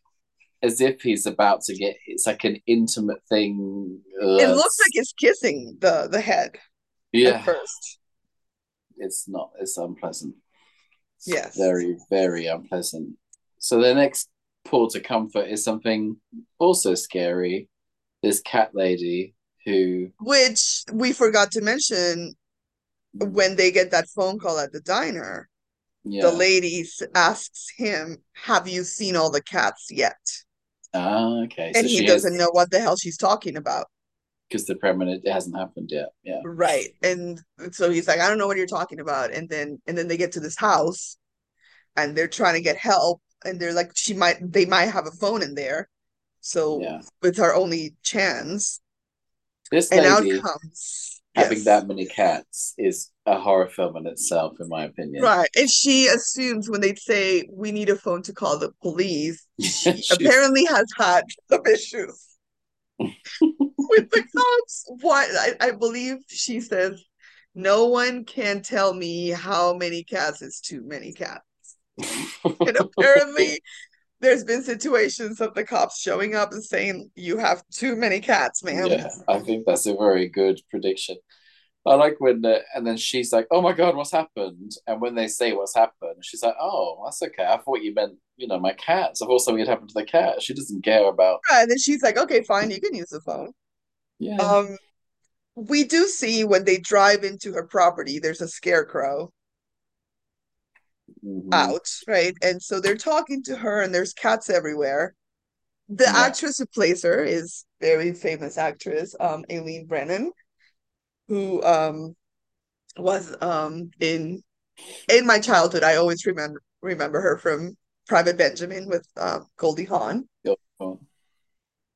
[0.63, 1.95] as if he's about to get.
[2.07, 3.99] It's like an intimate thing.
[4.21, 6.59] It looks like it's, kissing the the head at
[7.13, 7.99] yeah, first.
[8.97, 9.51] it's not.
[9.59, 10.35] It's unpleasant.
[11.25, 11.55] Yes.
[11.57, 13.15] very, very unpleasant.
[13.59, 14.29] So the next
[14.65, 16.17] pull to comfort is something
[16.59, 17.67] also scary.
[18.23, 19.33] This cat lady
[19.65, 22.33] who, Which we forgot to mention
[23.13, 25.47] when they get that phone call at the diner.
[26.03, 30.17] The lady asks him, "Have you seen all the cats yet?"
[30.93, 31.67] ah, okay.
[31.75, 33.87] And So he doesn't is know what the hell she's talking about.
[34.49, 36.09] because the premonition it hasn't happened yet.
[36.23, 36.89] Yeah, Right.
[37.03, 37.39] And
[37.71, 39.31] so he's like, I don't know what you're talking about.
[39.31, 41.17] And then and then they get to this house
[41.95, 45.11] and they're trying to get help and they're like she might they might have a
[45.11, 45.89] phone in there.
[46.41, 47.01] So yeah.
[47.21, 48.81] it's our only chance.
[49.71, 51.65] This And lady comes having yes.
[51.65, 55.23] that many cats is a horror film in itself, in my opinion.
[55.23, 55.49] Right.
[55.55, 60.01] And she assumes when they say we need a phone to call the police, she
[60.11, 62.27] apparently has had some issues
[62.99, 64.85] with the cops.
[65.01, 67.03] What I, I believe she says,
[67.55, 71.41] no one can tell me how many cats is too many cats.
[72.43, 73.61] And apparently
[74.19, 78.63] there's been situations of the cops showing up and saying, You have too many cats,
[78.63, 78.87] ma'am.
[78.89, 81.17] Yeah, I think that's a very good prediction.
[81.85, 82.43] I like when,
[82.75, 86.17] and then she's like, "Oh my God, what's happened?" And when they say what's happened,
[86.21, 87.43] she's like, "Oh, that's okay.
[87.43, 89.21] I thought you meant, you know, my cats.
[89.21, 91.39] I thought something had happened to the cat." She doesn't care about.
[91.51, 93.51] And then she's like, Okay, fine, you can use the phone.
[94.19, 94.37] Yeah.
[94.37, 94.77] Um,
[95.55, 99.31] we do see when they drive into her property, there's a scarecrow
[101.23, 102.35] hmm out, right?
[102.41, 105.15] And so they're talking to her, and there's cats everywhere.
[105.89, 106.15] The Yeah.
[106.15, 110.31] actress who plays her is very famous actress, um, Eileen Brennan,
[111.27, 112.15] who um
[112.97, 114.43] was um in
[115.09, 115.83] in my childhood.
[115.83, 120.27] I always remember remember her from Private Benjamin with um, Goldie Hawn.
[120.79, 120.99] Phone.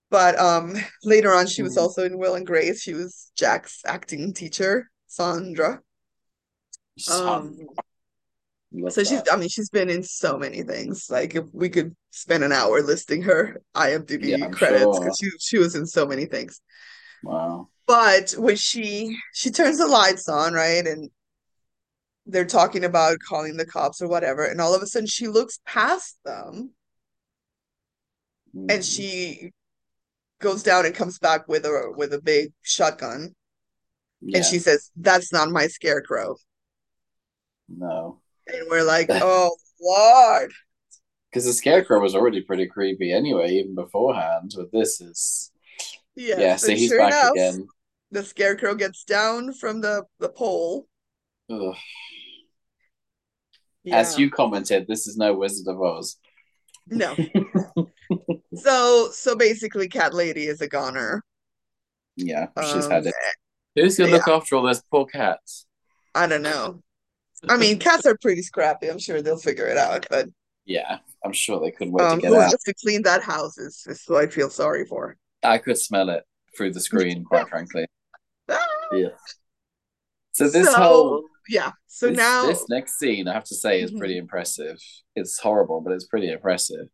[0.10, 1.82] But um later on, she was Mhm.
[1.82, 2.82] also in Will and Grace.
[2.82, 5.82] She was Jack's acting teacher, Zandra.
[6.98, 7.68] Son, Um,
[8.84, 11.08] love so she's I mean, she's been in so many things.
[11.10, 15.00] Like if we could spend an hour listing her IMDb I'm credits sure.
[15.00, 16.62] because she she was in so many things.
[17.24, 17.70] Wow.
[17.88, 21.10] But when she she turns the lights on, right, and
[22.26, 25.60] they're talking about calling the cops or whatever, and all of a sudden she looks
[25.66, 26.72] past them
[28.56, 28.96] and Mhm.
[28.96, 29.52] she
[30.40, 33.36] goes down and comes back with a with a big shotgun,
[34.34, 36.38] and she says, "That's not my scarecrow."
[37.68, 38.22] No.
[38.48, 40.52] And we're like, "Oh Lord."
[41.32, 44.54] Because the scarecrow was already pretty creepy anyway, even beforehand.
[44.56, 45.52] But this is,
[46.16, 46.40] yeah.
[46.40, 47.68] Yes, So he's sure back enough, again.
[48.12, 50.88] the scarecrow gets down from the the pole.
[51.50, 51.76] Ugh.
[53.92, 56.18] As you commented, this is no Wizard of Oz.
[56.88, 57.16] No.
[58.54, 61.24] So so basically Cat Lady is a goner.
[62.16, 63.16] yeah, she's Um had it.
[63.76, 65.66] Who's gonna yeah, look after all those poor cats?
[66.14, 66.82] I don't know.
[67.50, 68.90] I mean, cats are pretty scrappy.
[68.90, 70.28] I'm sure they'll figure it out, but
[70.66, 72.52] Yeah, I'm sure they couldn't wait to um get out.
[72.52, 75.18] has to clean that house is, is who I feel sorry for.
[75.44, 76.24] I could smell it
[76.58, 77.86] through the screen, quite frankly.
[78.50, 78.58] Ah,
[78.94, 79.10] Yeah.
[80.34, 81.72] So this So whole yeah.
[81.88, 84.00] So this now this next scene, I have to say, is Mhm.
[84.00, 84.78] pretty impressive.
[85.16, 86.88] It's horrible, but it's pretty impressive.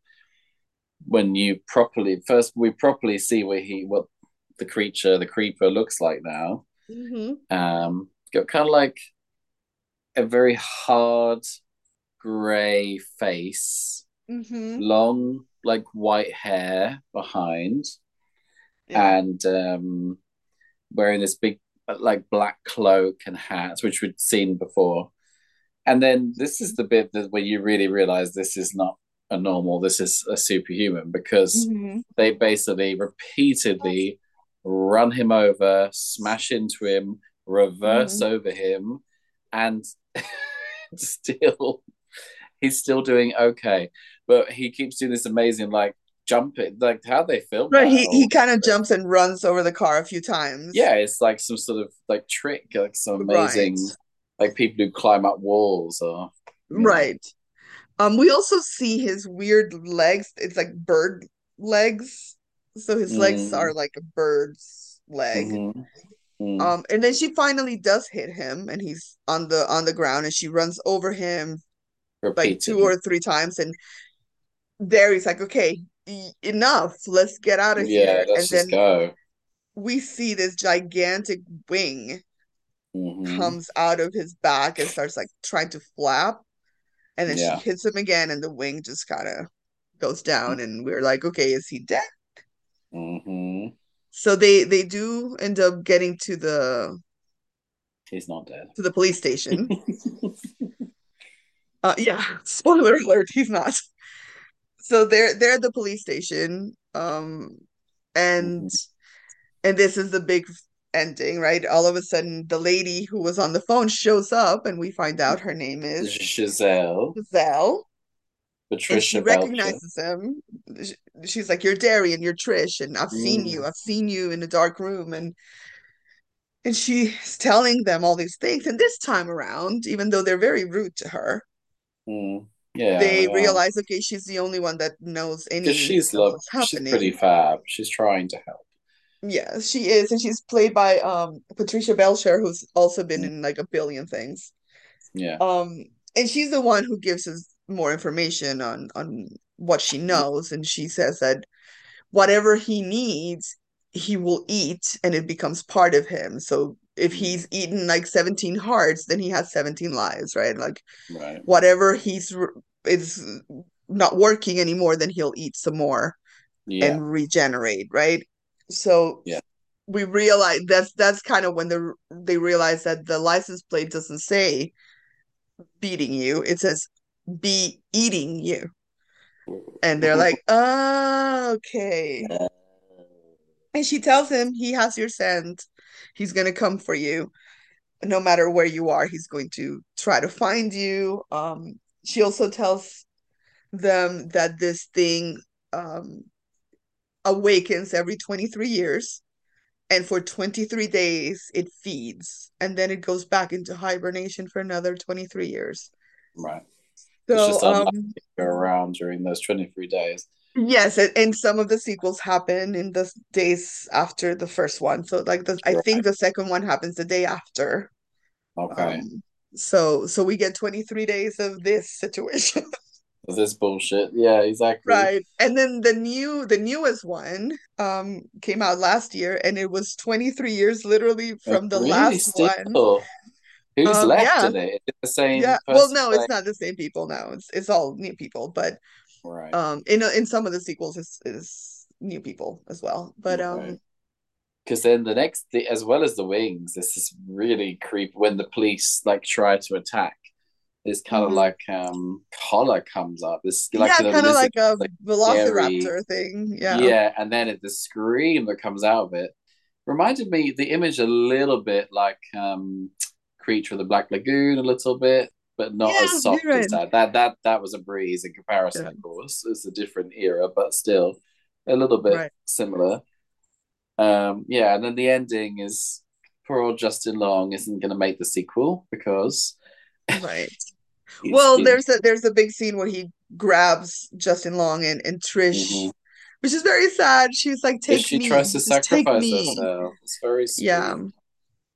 [1.08, 4.06] When you properly first we properly see where he what
[4.60, 6.66] the creature, the creeper looks like now.
[6.90, 8.98] Mhm, Um got kind of like
[10.16, 11.44] a very hard
[12.20, 17.86] grey face, mhm, long like white hair behind,
[18.88, 19.18] yeah.
[19.18, 20.18] and um
[20.94, 21.60] wearing this big
[22.00, 25.12] like black cloak and hat, which we'd seen before.
[25.86, 28.98] And then this is the bit that where you really realize this is not
[29.30, 34.20] a normal, this is a superhuman because Mhm, they basically repeatedly
[34.64, 38.28] run him over, smash into him, reverse mhm.
[38.32, 39.04] over him,
[39.54, 39.86] and
[40.96, 41.84] still
[42.62, 43.92] he's still doing okay.
[44.28, 45.96] But he keeps doing this amazing like
[46.28, 49.72] jumping, like how they filmed Right, he he kind of jumps and runs over the
[49.72, 50.74] car a few times.
[50.74, 53.96] yeah, it's like some sort of like trick, like some Right, amazing
[54.40, 56.32] like people who climb up walls or
[56.74, 57.02] you know.
[57.02, 57.26] right.
[58.00, 60.34] Um, we also see his weird legs.
[60.38, 61.28] It's like bird
[61.60, 62.38] legs.
[62.78, 65.60] So his legs Mm, are like a bird's leg.
[65.60, 65.86] mhm,
[66.42, 69.94] mm, Um, and then she finally does hit him, and he's on the on the
[69.94, 71.62] ground, and she runs over him
[72.38, 73.76] like two or three times, and
[74.80, 75.82] there he's like, okay,
[76.42, 78.28] enough, let's get out of Yeah, here.
[78.36, 79.16] And then go.
[79.76, 82.22] we see this gigantic wing
[82.94, 86.42] hmm comes out of his back and starts like trying to flap,
[87.18, 89.48] and then she hits him again, and the wing just kind of
[90.00, 92.04] goes down, and we're like, okay, is he dead?
[92.92, 93.51] hmm
[94.12, 97.00] So they they do end up getting to the
[98.10, 98.68] He's not dead.
[98.76, 99.70] to the police station.
[101.84, 103.74] Uh, yeah, spoiler alert, he's not.
[104.82, 107.58] So they're they're at the police station, um,
[108.14, 108.88] and Mhm.
[109.64, 110.46] and this is the big
[110.94, 111.66] ending, right?
[111.66, 114.92] All of a sudden, the lady who was on the phone shows up, and we
[114.92, 117.82] find out her name is Jezelle, Jezelle,
[118.90, 120.42] and she Patricia recognizes him.
[121.26, 123.62] She's like, "You're Darian, you're Trish, and I've seen you.
[123.62, 125.36] Mm, I've seen you in a dark room." And
[126.66, 128.66] and she's telling them all these things.
[128.66, 131.44] And this time around, even though they're very rude to her,
[132.08, 132.46] mm.
[132.74, 133.34] Yeah, they are.
[133.34, 136.40] realize, okay, she's the only one that knows Because she's love.
[136.64, 137.60] She's pretty fab.
[137.66, 138.66] She's trying to help.
[139.24, 143.42] Yeah, she is, and she's played by um Patricia Belcher, who's also been Mm, in
[143.42, 144.52] like a billion things.
[145.14, 145.38] Yeah.
[145.40, 150.52] Um, and she's the one who gives us more information on on what she knows,
[150.52, 151.46] and she says that
[152.12, 153.58] whatever he needs,
[153.92, 156.40] he will eat, and it becomes part of him.
[156.40, 160.58] So if Mm, he's eaten like 17 hearts, then he has 17 lives, right?
[160.58, 161.44] Like Right.
[161.44, 162.36] whatever he's
[162.86, 163.24] is
[163.90, 166.16] not working anymore, then he'll eat some more
[166.66, 166.88] Yeah.
[166.88, 168.28] and regenerate, right?
[168.70, 169.40] So Yeah.
[169.88, 174.20] we realize that's that's kind of when the they realize that the license plate doesn't
[174.20, 174.74] say
[175.80, 176.88] beating you, it says
[177.40, 178.70] be eating you.
[179.84, 182.28] And they're like, oh, okay.
[183.74, 185.66] And she tells him he has your scent.
[186.14, 187.32] He's gonna come for you.
[188.04, 191.24] No matter where you are, he's going to try to find you.
[191.32, 193.06] Um, she also tells
[193.72, 195.40] them that this thing
[195.74, 196.24] um
[197.26, 199.22] awakens every 23 years.
[199.90, 202.52] And for 23 days, it feeds.
[202.62, 205.92] And then it goes back into hibernation for another 23 years.
[206.36, 206.64] right.
[207.38, 210.28] So, um, around during those 23 days.
[210.56, 215.04] yes, and, some of the sequels happen in the days after the first one.
[215.04, 217.92] So, like, the, I think the second one happens the day after.
[218.58, 219.00] Okay.
[219.00, 219.24] Um,
[219.56, 222.64] so, so we get 23 days of this situation.
[223.28, 224.10] This bullshit.
[224.14, 224.94] Yeah, exactly.
[224.94, 225.26] Right.
[225.40, 229.96] And then the new the newest one um came out last year and it was
[229.96, 231.92] 23 years literally from the really?
[231.92, 232.74] last one.
[233.86, 234.48] Who's Um left yeah.
[234.48, 234.70] in it?
[234.76, 235.58] Is it the same Yeah.
[235.68, 237.32] Well, no, it's not the same people now.
[237.32, 238.80] It's it's all new people, but
[239.24, 239.54] Right.
[239.54, 243.16] um in in some of the sequels is is new people as well.
[243.20, 243.76] But Right.
[243.76, 243.80] um
[244.66, 248.38] Because then the next, the, as well as the wings, this is really creepy when
[248.38, 250.18] the police like try to attack.
[250.86, 251.36] This kind of mhm.
[251.36, 253.42] like um collar comes up.
[253.44, 255.96] This like yeah, kind of like a like scary.
[255.96, 256.58] velociraptor thing.
[256.60, 256.78] Yeah.
[256.78, 259.32] Yeah, and then it, the scream that comes out of it
[259.88, 262.92] reminded me the image a little bit like um
[263.42, 266.92] Creature of the Black Lagoon a little bit, but not Yeah, as soft as that.
[266.92, 269.44] That that that was a breeze in comparison, Yeah, of course.
[269.48, 271.16] It's a different era, but still
[271.68, 273.02] a little bit right, similar.
[273.98, 276.02] Um, yeah, and then the ending is
[276.48, 279.56] poor old Justin Long isn't going to make the sequel because
[280.22, 280.50] right.
[281.26, 285.22] Well, he, there's a there's a big scene where he grabs Justin Long and, and
[285.22, 285.92] Trish, mhm.
[286.40, 287.36] which is very sad.
[287.36, 289.94] She's like, take she me, tries to sacrifice herself.
[290.02, 290.96] It's very Yeah.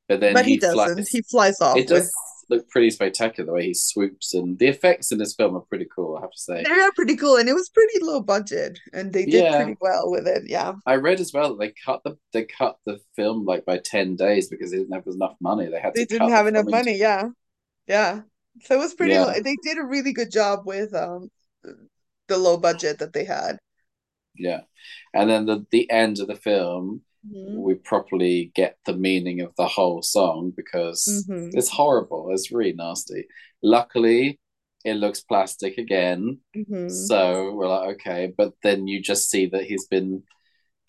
[0.08, 1.08] But then But he he doesn't.
[1.10, 1.32] He flies.
[1.32, 2.12] flies off It with does
[2.50, 5.88] look pretty spectacular the way he swoops, and the effects in this film are pretty
[5.94, 6.64] cool, I have to say.
[6.64, 9.78] they are pretty cool and it was pretty low budget and they did Yeah, pretty
[9.80, 10.44] well with it.
[10.48, 10.74] Yeah.
[10.86, 14.16] I read as well that they cut the they cut the film like by ten
[14.16, 15.68] days because they didn't have enough money.
[15.68, 16.98] They had They didn't have enough money.
[16.98, 17.30] Yeah.
[17.88, 18.22] Yeah.
[18.64, 19.32] So it was pretty low.
[19.34, 21.30] They did a really good job with um
[22.28, 23.58] the low budget that they had.
[24.38, 24.62] yeah.
[25.14, 27.02] And then the the end of the film,
[27.32, 32.30] hmm we properly get the meaning of the whole song because hmm it's horrible.
[32.32, 33.28] It's really nasty.
[33.64, 34.40] Luckily,
[34.84, 38.34] it looks plastic again, hmm so we're like, okay.
[38.38, 40.24] But then you just see that he's been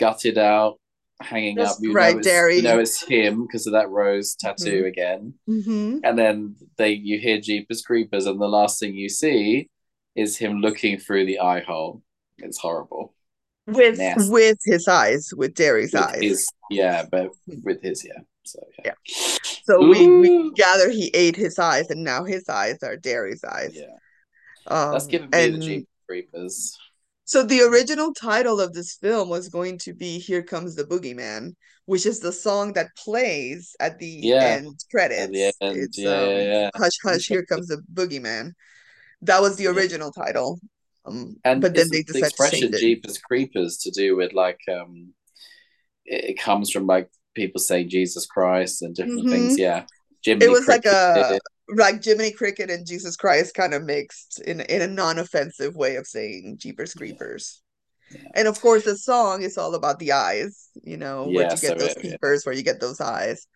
[0.00, 0.78] gutted out,
[1.22, 1.78] hanging up.
[1.78, 4.86] Just You know right, it's you know it's him because of that rose tattoo hmm
[4.86, 5.34] again.
[5.46, 9.70] hmm And then they you hear Jeepers Creepers, and the last thing you see
[10.16, 12.02] is him looking through the eye hole.
[12.38, 13.14] It's horrible,
[13.66, 14.30] With nasty.
[14.30, 16.22] with his eyes, with Darry's With eyes.
[16.22, 17.30] his yeah, but
[17.64, 18.20] with his yeah.
[18.44, 18.92] So Yeah.
[19.06, 19.14] yeah.
[19.64, 23.72] So we we gather he ate his eyes and now his eyes are Darry's eyes.
[23.74, 23.86] yeah.
[24.66, 26.78] That's Um giving me the and Jeepers Creepers.
[27.24, 31.54] so the original title of this film was going to be Here Comes the Boogeyman,
[31.86, 35.56] which is the song that plays at the Yeah, end at the credits.
[35.60, 35.76] end.
[35.76, 36.70] It's Yeah, yeah, um yeah.
[36.76, 38.52] Hush Hush, Here Comes the Boogeyman.
[39.22, 40.60] That was the original title.
[41.06, 42.80] Um, And but then they the decided to expression it.
[42.80, 45.14] Jeepers Creepers to do with like um
[46.04, 49.52] it, it comes from like people saying Jesus Christ and different things.
[49.52, 49.84] hmm Yeah.
[50.24, 51.38] It Jiminy was like a
[51.68, 56.06] like Jiminy Cricket and Jesus Christ kind of mixed in in a non-offensive way of
[56.06, 57.62] saying Jeepers Creepers.
[58.10, 58.20] yeah.
[58.34, 60.70] And of course, the song is all about the eyes.
[60.84, 62.12] You know, Yeah, you get so those it, yeah.
[62.12, 62.44] peepers?
[62.46, 63.46] Where you get those eyes?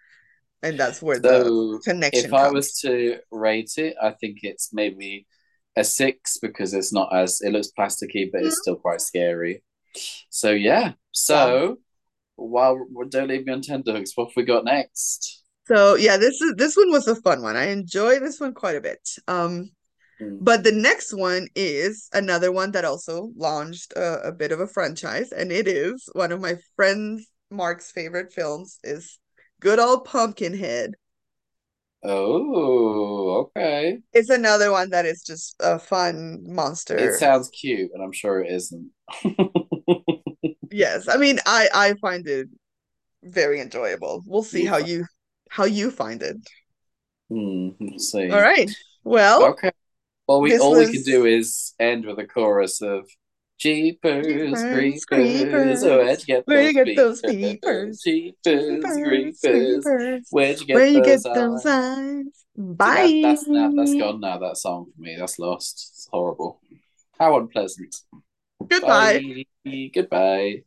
[0.63, 4.73] And that's where the So connection if I was to rate it, I think it's
[4.73, 5.27] maybe
[5.77, 9.63] a six because it's not as it looks plasticky, but it's still quite scary.
[10.31, 10.81] So yeah.
[10.81, 10.93] Yeah.
[11.13, 11.79] So
[12.37, 15.43] while don't leave me on tenterhooks, what have we got next?
[15.67, 17.57] So yeah, this is this one was a fun one.
[17.57, 19.01] I enjoy this one quite a bit.
[19.29, 19.71] Um,
[20.19, 20.39] Hmm.
[20.41, 24.67] but the next one is another one that also launched a, a bit of a
[24.69, 29.19] franchise, and it is one of my friends Mark's favorite films is
[29.61, 30.97] Good Old Pumpkinhead.
[32.03, 33.99] Oh, okay.
[34.13, 36.97] It's another one that is just a fun monster.
[36.97, 38.91] It sounds cute, and I'm sure it isn't.
[40.71, 42.49] Yes, I mean I I find it
[43.23, 44.23] very enjoyable.
[44.27, 45.07] We'll see You how you
[45.51, 46.39] how you find it.
[47.29, 48.31] Hmm, see.
[48.33, 48.71] All right.
[49.05, 49.71] Well, Okay.
[50.29, 53.09] Well, we all we can do is end with a chorus of
[53.61, 58.01] Jeepers Jeepers Creepers, oh, where'd you get Where you those get those peepers?
[58.01, 60.27] Jeepers Creepers, Creepers, creepers.
[60.31, 61.67] where'd you Where get you get those those eyes?
[61.67, 62.25] eyes?
[62.57, 63.99] See, that that's now that's Bye.
[63.99, 64.39] gone now.
[64.39, 65.91] That song for me, that's lost.
[65.95, 66.61] It's horrible.
[67.19, 67.95] How unpleasant.
[68.69, 69.45] Goodbye.
[69.65, 69.91] Bye.
[69.95, 70.65] Goodbye.